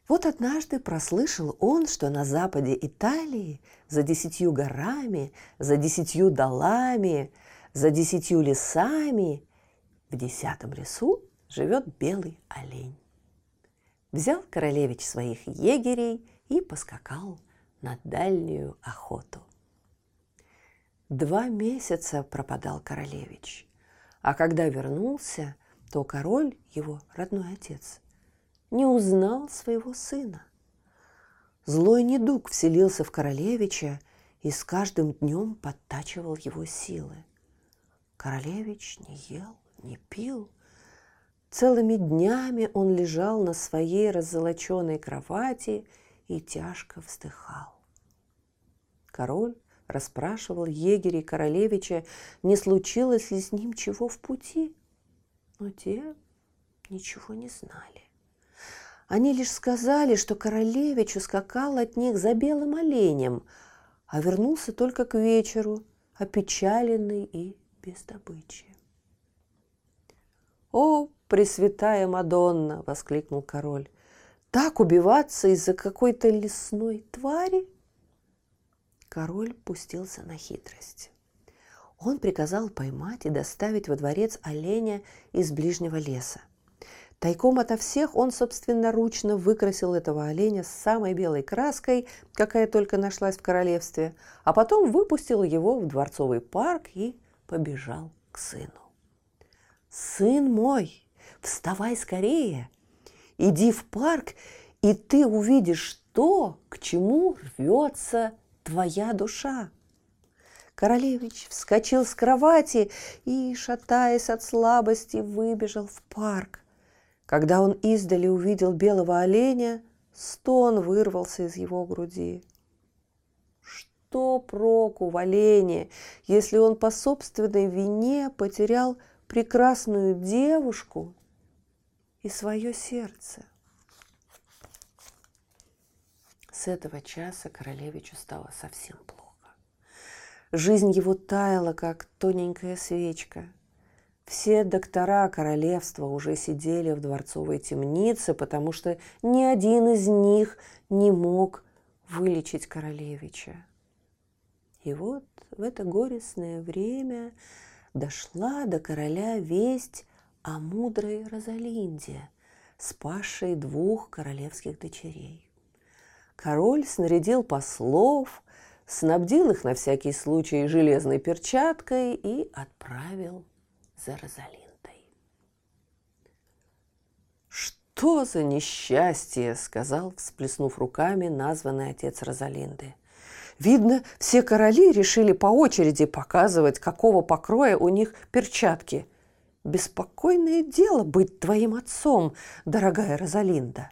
Вот 0.08 0.26
однажды 0.26 0.80
прослышал 0.80 1.58
он, 1.60 1.88
что 1.88 2.10
на 2.10 2.24
западе 2.24 2.78
Италии, 2.80 3.62
за 3.90 4.04
десятью 4.04 4.52
горами, 4.52 5.34
за 5.60 5.78
десятью 5.78 6.32
долами– 6.32 7.32
за 7.78 7.92
десятью 7.92 8.42
лесами 8.42 9.44
в 10.10 10.16
десятом 10.16 10.74
лесу 10.74 11.22
живет 11.48 11.86
белый 12.00 12.40
олень. 12.48 12.98
Взял 14.12 14.42
королевич 14.50 15.06
своих 15.06 15.46
егерей 15.46 16.28
и 16.50 16.60
поскакал 16.60 17.40
на 17.82 18.00
дальнюю 18.04 18.80
охоту. 18.82 19.44
Два 21.10 21.50
месяца 21.50 22.24
пропадал 22.24 22.80
королевич, 22.80 23.68
а 24.24 24.34
когда 24.34 24.68
вернулся, 24.68 25.56
то 25.92 26.04
король, 26.04 26.58
его 26.72 27.02
родной 27.16 27.54
отец, 27.54 28.02
не 28.72 28.86
узнал 28.86 29.50
своего 29.50 29.94
сына. 29.94 30.44
Злой 31.66 32.04
недуг 32.04 32.50
вселился 32.50 33.04
в 33.04 33.12
королевича 33.12 34.00
и 34.42 34.52
с 34.52 34.64
каждым 34.64 35.14
днем 35.14 35.56
подтачивал 35.56 36.38
его 36.38 36.66
силы. 36.66 37.26
Королевич 38.16 39.00
не 39.08 39.16
ел, 39.28 39.58
не 39.84 39.98
пил. 40.10 40.50
Целыми 41.50 41.96
днями 41.96 42.70
он 42.74 42.96
лежал 42.96 43.44
на 43.44 43.54
своей 43.54 44.12
раззолоченной 44.12 45.00
кровати 45.00 45.86
и 46.28 46.40
тяжко 46.40 47.02
вздыхал. 47.02 47.76
Король 49.08 49.56
расспрашивал 49.88 50.66
егерей 50.66 51.24
королевича, 51.24 52.06
не 52.44 52.56
случилось 52.56 53.32
ли 53.32 53.42
с 53.42 53.52
ним 53.52 53.74
чего 53.74 54.08
в 54.08 54.20
пути, 54.20 54.76
но 55.60 55.70
те 55.72 56.16
ничего 56.90 57.34
не 57.34 57.50
знали. 57.50 58.04
Они 59.08 59.34
лишь 59.34 59.52
сказали, 59.52 60.16
что 60.16 60.36
королевич 60.36 61.16
ускакал 61.16 61.78
от 61.78 61.96
них 61.96 62.18
за 62.18 62.34
белым 62.34 62.76
оленем, 62.76 63.44
а 64.06 64.22
вернулся 64.22 64.74
только 64.74 65.06
к 65.06 65.18
вечеру, 65.18 65.84
опечаленный 66.16 67.24
и 67.24 67.58
без 67.82 68.04
добычи. 68.04 68.66
«О, 70.72 71.08
Пресвятая 71.28 72.08
Мадонна!»— 72.08 72.84
воскликнул 72.88 73.42
король. 73.42 73.90
«Так 74.52 74.80
убиваться 74.80 75.50
из-за 75.50 75.74
какой-то 75.74 76.30
лесной 76.30 77.06
твари?» 77.12 77.68
Король 79.10 79.54
пустился 79.54 80.24
на 80.24 80.38
хитрость. 80.38 81.12
Он 82.00 82.20
приказал 82.20 82.70
поймать 82.70 83.26
и 83.26 83.30
доставить 83.30 83.88
во 83.88 83.96
дворец 83.96 84.40
оленя 84.44 85.02
из 85.32 85.52
ближнего 85.52 85.96
леса. 85.96 86.42
Тайком 87.20 87.58
ото 87.58 87.78
всех 87.78 88.16
он 88.16 88.32
собственноручно 88.32 89.38
выкрасил 89.38 89.96
этого 89.96 90.26
оленя 90.26 90.64
с 90.64 90.68
самой 90.68 91.16
белой 91.16 91.42
краской, 91.42 92.08
какая 92.34 92.68
только 92.68 92.98
нашлась 92.98 93.38
в 93.38 93.42
королевстве, 93.42 94.16
а 94.44 94.54
потом 94.54 94.92
выпустил 94.92 95.42
его 95.42 95.80
в 95.80 95.88
дворцовый 95.88 96.42
парк 96.42 96.90
и 96.94 97.20
побежал 97.48 98.12
к 98.32 98.38
сыну. 98.38 98.70
«Сын 99.90 100.52
мой, 100.54 101.04
вставай 101.42 101.98
скорее, 101.98 102.70
иди 103.40 103.72
в 103.72 103.84
парк, 103.86 104.36
и 104.84 104.94
ты 104.94 105.26
увидишь 105.26 106.04
то, 106.14 106.60
к 106.70 106.78
чему 106.78 107.36
рвется 107.58 108.34
твоя 108.64 109.14
душа». 109.14 109.72
Королевич 110.78 111.48
вскочил 111.50 112.06
с 112.06 112.14
кровати 112.14 112.92
и, 113.26 113.56
шатаясь 113.56 114.30
от 114.30 114.44
слабости, 114.44 115.18
выбежал 115.18 115.88
в 115.88 116.04
парк. 116.04 116.60
Когда 117.26 117.62
он 117.62 117.72
издали 117.72 118.28
увидел 118.28 118.74
белого 118.74 119.22
оленя, 119.22 119.84
стон 120.14 120.82
вырвался 120.82 121.48
из 121.48 121.56
его 121.56 121.84
груди. 121.84 122.44
Что 123.60 124.38
проку 124.38 125.10
в 125.10 125.18
олене, 125.18 125.90
если 126.28 126.58
он 126.58 126.76
по 126.76 126.92
собственной 126.92 127.66
вине 127.66 128.30
потерял 128.30 129.00
прекрасную 129.28 130.14
девушку 130.14 131.16
и 132.22 132.30
свое 132.30 132.72
сердце? 132.72 133.44
С 136.52 136.68
этого 136.68 137.02
часа 137.02 137.50
королевичу 137.50 138.16
стало 138.16 138.52
совсем 138.62 138.98
плохо. 139.08 139.17
Жизнь 140.52 140.92
его 140.92 141.14
таяла, 141.14 141.74
как 141.74 142.06
тоненькая 142.18 142.76
свечка– 142.76 143.46
все 144.28 144.66
доктора 144.66 145.30
королевства 145.30 146.06
уже 146.06 146.36
сидели 146.36 146.92
в 146.92 147.00
дворцовой 147.00 147.60
темнице, 147.60 148.34
потому 148.34 148.74
что 148.74 148.98
ни 149.24 149.42
один 149.42 149.88
из 149.88 150.06
них 150.10 150.58
не 150.90 151.12
мог 151.12 151.64
вылечить 152.10 152.68
королевича. 152.68 153.56
И 154.84 154.94
вот 154.94 155.24
в 155.52 155.62
это 155.62 155.86
горестное 155.86 156.62
время 156.62 157.32
дошла 157.94 158.66
до 158.66 158.80
короля 158.80 159.40
весть 159.40 160.06
о 160.42 160.60
мудрой 160.60 161.26
Розалинде, 161.30 162.30
спасшей 162.78 163.56
двух 163.56 164.10
королевских 164.10 164.78
дочерей. 164.78 165.50
Король 166.36 166.86
снарядил 166.86 167.44
послов, 167.44 168.44
снабдил 168.88 169.52
их 169.52 169.64
на 169.64 169.76
всякий 169.76 170.14
случай 170.14 170.68
железной 170.68 171.20
перчаткой 171.20 172.16
и 172.16 172.50
отправил 172.54 173.46
за 173.98 174.18
Розалиндой. 174.18 174.68
«Что 177.50 178.26
за 178.26 178.44
несчастье!»– 178.44 179.56
сказал, 179.56 180.14
всплеснув 180.16 180.80
руками, 180.80 181.28
названный 181.28 181.92
отец 181.92 182.22
Розалинды. 182.22 182.96
«Видно, 183.60 184.04
все 184.20 184.44
короли 184.44 184.92
решили 184.92 185.32
по 185.34 185.48
очереди 185.48 186.06
показывать, 186.06 186.80
какого 186.80 187.22
покроя 187.22 187.76
у 187.76 187.90
них 187.90 188.14
перчатки. 188.32 189.08
Беспокойное 189.64 190.64
дело 190.64 191.04
быть 191.04 191.40
твоим 191.40 191.74
отцом, 191.74 192.36
дорогая 192.66 193.18
Розалинда!» 193.18 193.90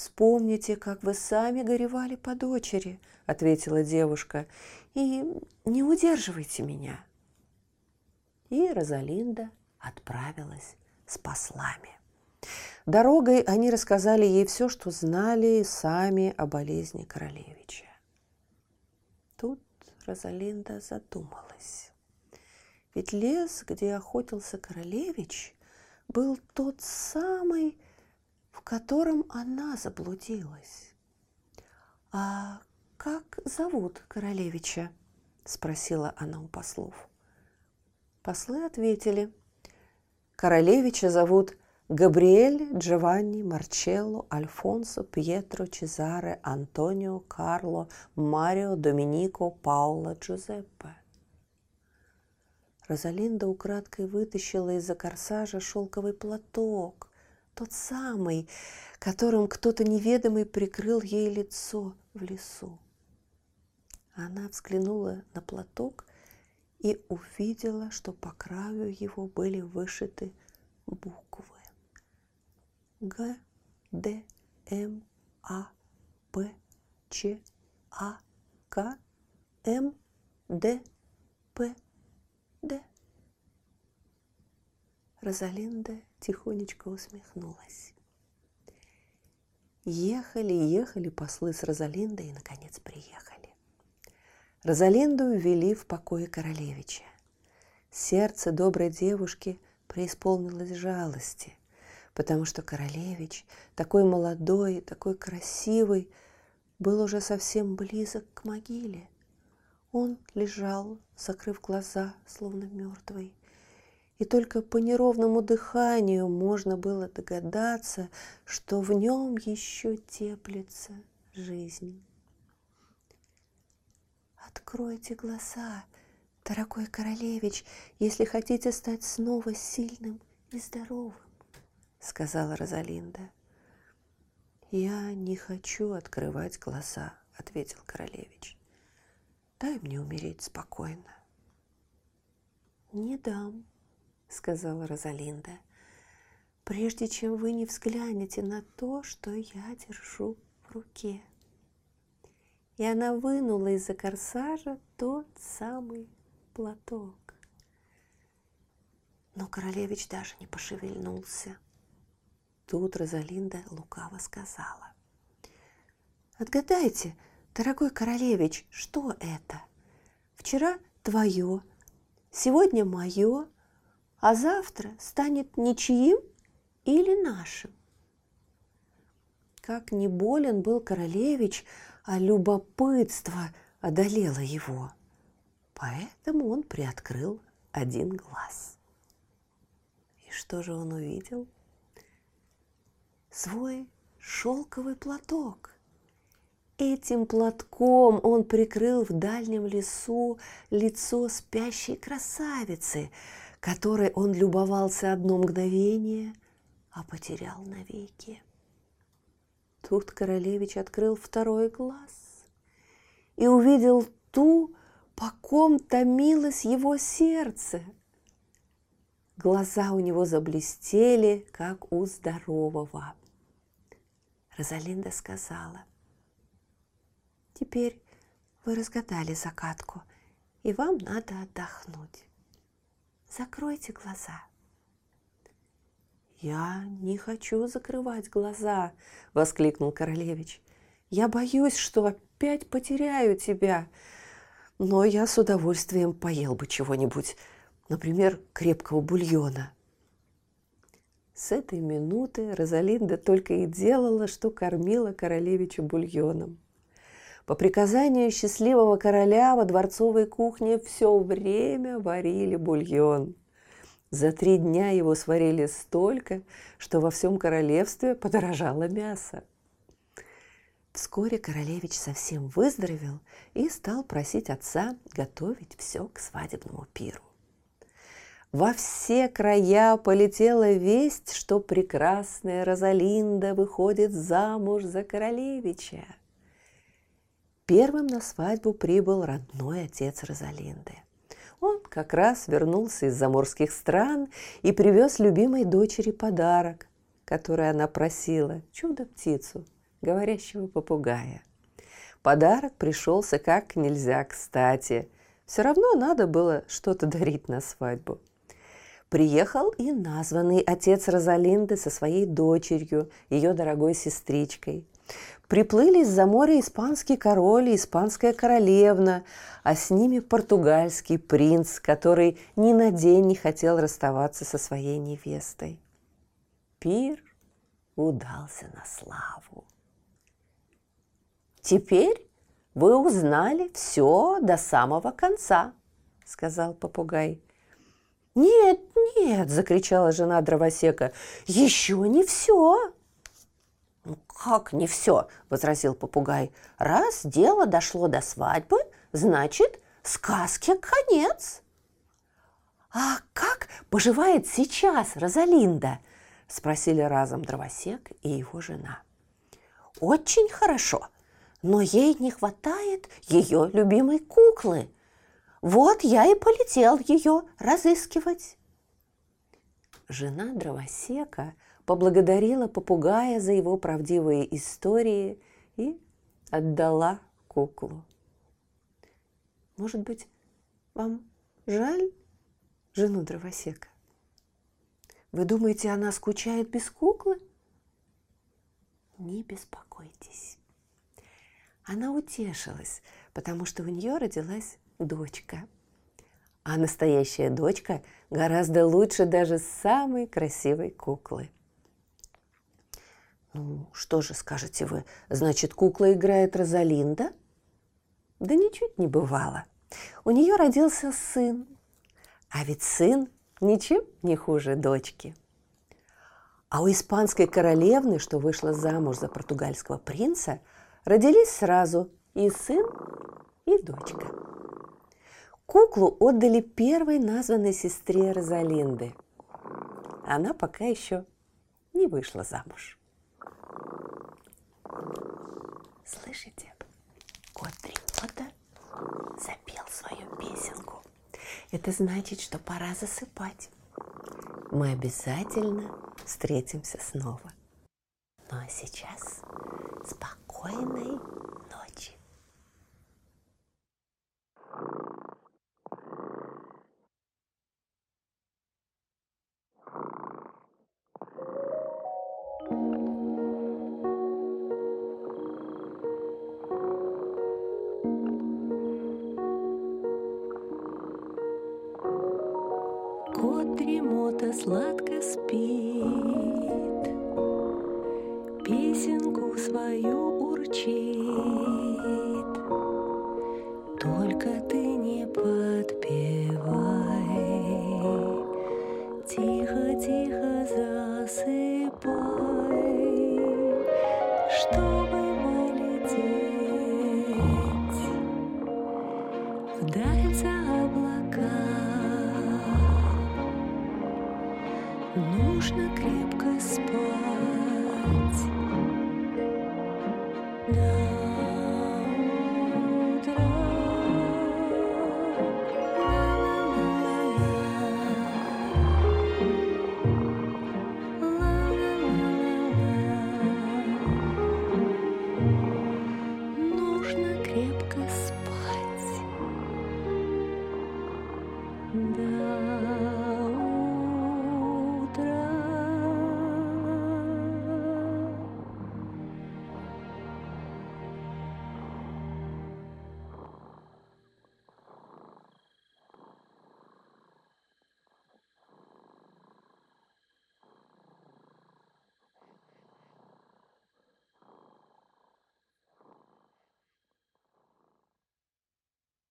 «Вспомните, 0.00 0.76
как 0.76 1.02
вы 1.02 1.12
сами 1.12 1.62
горевали 1.62 2.16
по 2.16 2.34
дочери»,— 2.34 2.98
ответила 3.26 3.84
девушка,— 3.84 4.46
«и 4.94 5.22
не 5.66 5.82
удерживайте 5.82 6.62
меня» 6.62 7.04
и 8.48 8.72
Розалинда 8.72 9.50
отправилась 9.78 10.76
с 11.06 11.18
послами. 11.18 11.90
Дорогой 12.86 13.42
они 13.42 13.70
рассказали 13.70 14.24
ей 14.24 14.46
все, 14.46 14.70
что 14.70 14.90
знали 14.90 15.62
сами 15.62 16.34
о 16.38 16.46
болезни 16.46 17.04
королевича. 17.04 17.84
Тут 19.36 19.60
Розалинда 20.06 20.80
задумалась. 20.80 21.92
Ведь 22.94 23.12
лес, 23.12 23.64
где 23.66 23.94
охотился 23.94 24.56
королевич, 24.56 25.54
был 26.08 26.38
тот 26.54 26.80
самый, 26.80 27.78
в 28.50 28.60
котором 28.62 29.24
она 29.28 29.76
заблудилась. 29.76 30.94
«А 32.12 32.60
как 32.96 33.38
зовут 33.44 34.02
королевича?»– 34.08 34.90
спросила 35.44 36.12
она 36.16 36.40
у 36.40 36.48
послов. 36.48 36.94
Послы 38.22 38.64
ответили. 38.64 39.32
Королевича 40.36 41.10
зовут 41.10 41.56
Габриэль, 41.88 42.68
Джованни, 42.76 43.42
Марчелло, 43.42 44.26
Альфонсо, 44.32 45.02
Пьетро, 45.02 45.66
Чезаре, 45.66 46.38
Антонио, 46.42 47.20
Карло, 47.20 47.88
Марио, 48.14 48.76
Доминико, 48.76 49.50
Пауло, 49.50 50.14
Джузеппе. 50.14 50.94
Розалинда 52.86 53.48
украдкой 53.48 54.06
вытащила 54.06 54.76
из-за 54.76 54.94
корсажа 54.94 55.60
шелковый 55.60 56.12
платок, 56.12 57.09
тот 57.60 57.72
самый, 57.72 58.48
которым 58.98 59.46
кто-то 59.46 59.84
неведомый 59.84 60.46
прикрыл 60.46 61.02
ей 61.02 61.28
лицо 61.28 61.94
в 62.14 62.22
лесу. 62.22 62.78
Она 64.14 64.48
взглянула 64.48 65.22
на 65.34 65.42
платок 65.42 66.06
и 66.78 67.04
увидела, 67.10 67.90
что 67.90 68.14
по 68.14 68.30
краю 68.32 68.88
его 68.98 69.26
были 69.26 69.60
вышиты 69.60 70.32
буквы 70.86 71.58
Г, 73.00 73.36
Д, 73.92 74.24
М, 74.70 75.04
А, 75.42 75.68
П, 76.32 76.50
Ч, 77.10 77.42
А, 77.90 78.20
К, 78.70 78.96
М, 79.64 79.94
Д, 80.48 80.82
П, 81.52 81.74
Д. 82.62 82.80
Розалинда 85.22 85.98
тихонечко 86.18 86.88
усмехнулась. 86.88 87.92
Ехали, 89.84 90.54
ехали 90.54 91.10
послы 91.10 91.52
с 91.52 91.62
Розалиндой 91.62 92.28
и, 92.28 92.32
наконец, 92.32 92.80
приехали. 92.80 93.54
Розалинду 94.62 95.36
ввели 95.36 95.74
в 95.74 95.84
покое 95.84 96.26
королевича. 96.26 97.02
Сердце 97.90 98.50
доброй 98.50 98.88
девушки 98.88 99.60
преисполнилось 99.88 100.74
жалости, 100.74 101.52
потому 102.14 102.46
что 102.46 102.62
королевич, 102.62 103.44
такой 103.74 104.04
молодой, 104.04 104.80
такой 104.80 105.16
красивый, 105.18 106.08
был 106.78 107.02
уже 107.02 107.20
совсем 107.20 107.76
близок 107.76 108.24
к 108.32 108.44
могиле. 108.44 109.06
Он 109.92 110.16
лежал, 110.32 110.98
закрыв 111.14 111.60
глаза, 111.60 112.14
словно 112.26 112.64
мертвый, 112.64 113.34
и 114.20 114.26
только 114.26 114.60
по 114.60 114.76
неровному 114.76 115.40
дыханию 115.40 116.28
можно 116.28 116.76
было 116.76 117.08
догадаться, 117.08 118.10
что 118.44 118.82
в 118.82 118.92
нем 118.92 119.38
еще 119.38 119.96
теплится 119.96 120.92
жизнь. 121.32 122.04
Откройте 124.46 125.14
глаза, 125.14 125.86
дорогой 126.44 126.84
королевич, 126.84 127.64
если 127.98 128.26
хотите 128.26 128.72
стать 128.72 129.04
снова 129.04 129.54
сильным 129.54 130.20
и 130.50 130.58
здоровым, 130.60 131.14
сказала 131.98 132.56
Розалинда. 132.56 133.30
«Я 134.70 135.14
не 135.14 135.34
хочу 135.34 135.92
открывать 135.92 136.58
глаза»,— 136.58 137.14
ответил 137.38 137.78
королевич. 137.86 138.58
«Дай 139.58 139.78
мне 139.78 139.98
умереть 139.98 140.42
спокойно». 140.42 141.16
«Не 142.92 143.16
дам»,— 143.16 143.64
сказала 144.30 144.86
Розалинда, 144.86 145.58
«прежде 146.64 147.08
чем 147.08 147.36
вы 147.36 147.52
не 147.52 147.66
взглянете 147.66 148.42
на 148.42 148.62
то, 148.76 149.02
что 149.02 149.32
я 149.32 149.76
держу 149.76 150.36
в 150.62 150.72
руке». 150.72 151.20
И 152.76 152.84
она 152.84 153.14
вынула 153.14 153.74
из-за 153.74 153.94
корсажа 153.94 154.78
тот 154.96 155.26
самый 155.38 156.08
платок. 156.54 157.34
Но 159.34 159.46
королевич 159.46 160.08
даже 160.08 160.34
не 160.40 160.46
пошевельнулся. 160.46 161.58
Тут 162.66 162.96
Розалинда 162.96 163.58
лукаво 163.70 164.18
сказала. 164.18 164.92
«Отгадайте, 166.38 167.16
дорогой 167.54 167.90
королевич, 167.90 168.64
что 168.70 169.14
это? 169.20 169.62
Вчера 170.36 170.78
твое, 171.02 171.62
сегодня 172.30 172.84
мое, 172.84 173.46
а 174.20 174.34
завтра 174.34 174.90
станет 174.98 175.56
ничьим 175.56 176.18
или 176.84 177.22
нашим?» 177.22 177.72
Как 179.60 179.92
не 179.92 180.08
болен 180.08 180.62
был 180.62 180.80
королевич, 180.80 181.64
а 182.04 182.18
любопытство 182.18 183.54
одолело 183.80 184.40
его. 184.40 184.90
Поэтому 185.74 186.48
он 186.48 186.62
приоткрыл 186.62 187.40
один 187.72 188.16
глаз. 188.16 188.78
И 190.26 190.30
что 190.30 190.62
же 190.62 190.74
он 190.74 190.92
увидел? 190.92 191.46
Свой 193.30 193.88
шелковый 194.18 194.96
платок. 194.96 195.74
Этим 196.78 197.26
платком 197.26 198.20
он 198.22 198.44
прикрыл 198.44 199.04
в 199.04 199.10
дальнем 199.10 199.66
лесу 199.66 200.38
лицо 200.70 201.28
спящей 201.28 201.96
красавицы, 201.96 203.10
которой 203.60 204.10
он 204.12 204.32
любовался 204.32 205.12
одно 205.12 205.38
мгновение, 205.38 206.34
а 206.90 207.04
потерял 207.04 207.62
навеки. 207.62 208.42
Тут 209.82 210.10
королевич 210.10 210.76
открыл 210.76 211.14
второй 211.14 211.68
глаз 211.68 212.44
и 213.36 213.46
увидел 213.46 214.06
ту, 214.30 214.74
по 215.14 215.32
ком 215.40 215.78
томилось 215.78 216.64
его 216.64 216.96
сердце– 216.96 217.82
Глаза 219.42 219.92
у 219.92 220.00
него 220.00 220.26
заблестели, 220.26 221.46
как 221.50 221.90
у 221.90 222.04
здорового. 222.04 223.14
Розалинда 224.58 225.10
сказала, 225.10 225.86
«Теперь 227.54 228.02
вы 228.66 228.74
разгадали 228.74 229.32
загадку, 229.32 230.02
и 230.62 230.74
вам 230.74 230.98
надо 230.98 231.40
отдохнуть. 231.40 232.22
Закройте 233.30 233.92
глаза». 233.92 234.42
«Я 236.40 236.84
не 237.00 237.16
хочу 237.16 237.66
закрывать 237.66 238.28
глаза!»– 238.28 238.92
воскликнул 239.34 239.92
королевич. 239.92 240.60
«Я 241.10 241.28
боюсь, 241.28 241.76
что 241.76 242.06
опять 242.06 242.68
потеряю 242.68 243.36
тебя, 243.36 243.88
но 244.78 245.04
я 245.04 245.26
с 245.26 245.38
удовольствием 245.38 246.14
поел 246.14 246.54
бы 246.54 246.66
чего-нибудь 246.66 247.36
например, 247.90 248.40
крепкого 248.54 249.00
бульона. 249.02 249.74
С 251.34 251.52
этой 251.52 251.80
минуты 251.80 252.54
Розалинда 252.54 253.18
только 253.18 253.54
и 253.54 253.66
делала, 253.66 254.26
что 254.28 254.50
кормила 254.50 255.12
королевича 255.12 255.82
бульоном. 255.82 256.58
По 257.50 257.56
приказанию 257.56 258.30
счастливого 258.30 258.96
короля 258.96 259.56
во 259.56 259.64
дворцовой 259.64 260.24
кухне 260.24 260.78
все 260.78 261.18
время 261.18 261.98
варили 261.98 262.54
бульон. 262.54 263.34
За 264.12 264.30
три 264.30 264.56
дня 264.56 264.90
его 264.90 265.16
сварили 265.16 265.66
столько, 265.66 266.42
что 266.78 267.00
во 267.00 267.10
всем 267.10 267.38
королевстве 267.38 268.14
подорожало 268.14 268.86
мясо. 268.86 269.42
Вскоре 270.92 271.38
королевич 271.38 271.94
совсем 271.94 272.46
выздоровел 272.54 273.18
и 273.54 273.68
стал 273.68 274.04
просить 274.04 274.48
отца 274.48 274.94
готовить 275.12 275.74
все 275.76 276.06
к 276.06 276.20
свадебному 276.20 276.86
пиру. 276.92 277.18
Во 278.52 278.72
все 278.74 279.26
края 279.26 279.96
полетела 279.96 280.70
весть, 280.70 281.32
что 281.32 281.58
прекрасная 281.58 282.64
Розалинда 282.64 283.54
выходит 283.56 284.12
замуж 284.12 284.84
за 284.84 285.02
королевича. 285.02 286.04
Первым 287.70 288.08
на 288.08 288.20
свадьбу 288.20 288.74
прибыл 288.74 289.24
родной 289.24 289.84
отец 289.84 290.24
Розалинды. 290.24 290.94
Он 291.60 291.78
как 291.88 292.14
раз 292.14 292.48
вернулся 292.48 293.06
из 293.06 293.14
заморских 293.14 293.70
стран 293.70 294.26
и 294.62 294.72
привез 294.72 295.20
любимой 295.20 295.64
дочери 295.64 296.10
подарок, 296.10 296.88
который 297.24 297.70
она 297.70 297.86
просила– 297.86 298.60
чудо-птицу, 298.72 299.64
говорящего 300.02 300.66
попугая. 300.66 301.44
Подарок 302.22 302.72
пришелся 302.72 303.38
как 303.38 303.76
нельзя 303.76 304.24
кстати. 304.24 305.08
Все 305.46 305.62
равно 305.62 305.94
надо 305.94 306.26
было 306.26 306.64
что-то 306.66 307.06
дарить 307.06 307.46
на 307.46 307.60
свадьбу– 307.60 308.18
Приехал 309.10 309.70
и 309.70 309.90
названный 309.90 310.60
отец 310.60 311.08
Розалинды 311.08 311.76
со 311.76 311.90
своей 311.90 312.26
дочерью, 312.26 313.10
ее 313.28 313.54
дорогой 313.54 313.92
сестричкой. 313.92 314.86
Приплыли 315.50 316.02
из-за 316.02 316.26
моря 316.26 316.60
испанский 316.60 317.16
король 317.16 317.70
и 317.70 317.74
испанская 317.74 318.32
королевна, 318.32 319.24
а 319.64 319.74
с 319.74 319.90
ними 319.90 320.20
португальский 320.20 321.18
принц, 321.18 321.80
который 321.80 322.38
ни 322.54 322.72
на 322.72 322.92
день 322.92 323.26
не 323.26 323.34
хотел 323.34 323.80
расставаться 323.80 324.44
со 324.44 324.58
своей 324.58 324.98
невестой. 324.98 325.80
Пир 326.78 327.20
удался 327.96 328.70
на 328.76 328.84
славу. 328.84 329.64
«Теперь 331.62 332.30
вы 332.74 332.96
узнали 332.96 333.72
все 333.74 334.38
до 334.40 334.56
самого 334.56 335.10
конца»,— 335.10 335.72
сказал 336.24 336.74
попугай. 336.74 337.42
«Нет, 338.36 338.78
нет!»– 339.16 339.50
закричала 339.50 340.12
жена 340.12 340.40
дровосека. 340.42 341.10
«Еще 341.46 341.96
не 342.08 342.24
все!» 342.24 342.92
«Ну 344.10 344.18
как 344.26 344.72
не 344.72 344.88
все?»– 344.88 345.28
возразил 345.50 345.94
попугай. 345.94 346.50
«Раз 346.78 347.20
дело 347.22 347.66
дошло 347.66 348.08
до 348.08 348.20
свадьбы, 348.20 348.78
значит, 349.12 349.80
сказке 350.02 350.74
конец!» 350.74 351.62
«А 352.92 353.18
как 353.34 353.68
поживает 353.88 354.48
сейчас 354.48 355.14
Розалинда?»– 355.14 356.00
спросили 356.48 357.02
разом 357.02 357.44
дровосек 357.44 358.10
и 358.22 358.30
его 358.30 358.60
жена. 358.60 359.00
«Очень 360.00 360.48
хорошо, 360.48 361.06
но 361.62 361.80
ей 361.80 362.16
не 362.18 362.32
хватает 362.32 363.08
ее 363.28 363.70
любимой 363.72 364.18
куклы», 364.18 364.90
вот 365.62 366.02
я 366.02 366.26
и 366.26 366.34
полетел 366.34 366.98
ее 366.98 367.42
разыскивать. 367.60 368.56
Жена 370.08 370.52
дровосека 370.52 371.54
поблагодарила 371.90 372.68
попугая 372.68 373.40
за 373.40 373.50
его 373.50 373.76
правдивые 373.76 374.46
истории 374.56 375.42
и 375.76 376.00
отдала 376.48 377.18
куклу. 377.48 378.04
Может 379.76 380.02
быть, 380.02 380.28
вам 380.94 381.28
жаль 381.66 382.12
жену 382.92 383.22
дровосека? 383.22 383.88
Вы 385.32 385.44
думаете, 385.44 385.88
она 385.88 386.12
скучает 386.12 386.70
без 386.70 386.88
куклы? 386.90 387.42
Не 389.18 389.42
беспокойтесь. 389.42 390.58
Она 391.82 392.12
утешилась, 392.12 393.02
потому 393.32 393.64
что 393.64 393.82
у 393.82 393.86
нее 393.86 394.18
родилась 394.18 394.78
дочка. 395.00 395.66
А 396.62 396.76
настоящая 396.76 397.50
дочка 397.50 398.00
гораздо 398.30 398.86
лучше 398.86 399.26
даже 399.26 399.58
самой 399.58 400.28
красивой 400.28 400.90
куклы. 400.90 401.50
Ну, 403.52 403.88
что 403.92 404.20
же, 404.20 404.34
скажете 404.34 404.86
вы, 404.86 405.04
значит, 405.28 405.74
кукла 405.74 406.12
играет 406.12 406.54
Розалинда? 406.54 407.32
Да 408.38 408.54
ничуть 408.54 408.96
не 408.96 409.08
бывало. 409.08 409.64
У 410.24 410.30
нее 410.30 410.54
родился 410.56 411.10
сын. 411.10 411.66
А 412.48 412.64
ведь 412.64 412.82
сын 412.82 413.28
ничем 413.60 414.04
не 414.22 414.36
хуже 414.36 414.76
дочки. 414.76 415.34
А 416.68 416.82
у 416.82 416.88
испанской 416.88 417.48
королевны, 417.48 418.20
что 418.20 418.38
вышла 418.38 418.72
замуж 418.72 419.18
за 419.18 419.26
португальского 419.26 419.98
принца, 419.98 420.60
родились 421.04 421.50
сразу 421.50 422.12
и 422.34 422.48
сын, 422.50 422.86
и 423.66 423.82
дочка. 423.82 424.28
Куклу 425.66 426.16
отдали 426.20 426.60
первой 426.60 427.18
названной 427.18 427.72
сестре 427.72 428.30
Розалинды. 428.30 429.14
Она 430.24 430.54
пока 430.54 430.84
еще 430.84 431.24
не 431.92 432.06
вышла 432.06 432.44
замуж. 432.44 432.99
Слышите? 436.04 436.72
Кот 437.52 437.72
Дремота 437.82 438.50
запел 439.38 439.84
свою 439.88 440.26
песенку. 440.36 441.02
Это 441.70 441.92
значит, 441.92 442.40
что 442.40 442.58
пора 442.58 442.94
засыпать. 442.94 443.70
Мы 444.70 444.92
обязательно 444.92 445.90
встретимся 446.24 446.98
снова. 447.00 447.52
Ну 448.50 448.58
а 448.58 448.68
сейчас 448.68 449.40
спокойной 450.06 451.18
ночи. 451.70 452.12
Сладко 474.62 475.22
спит, 475.22 475.69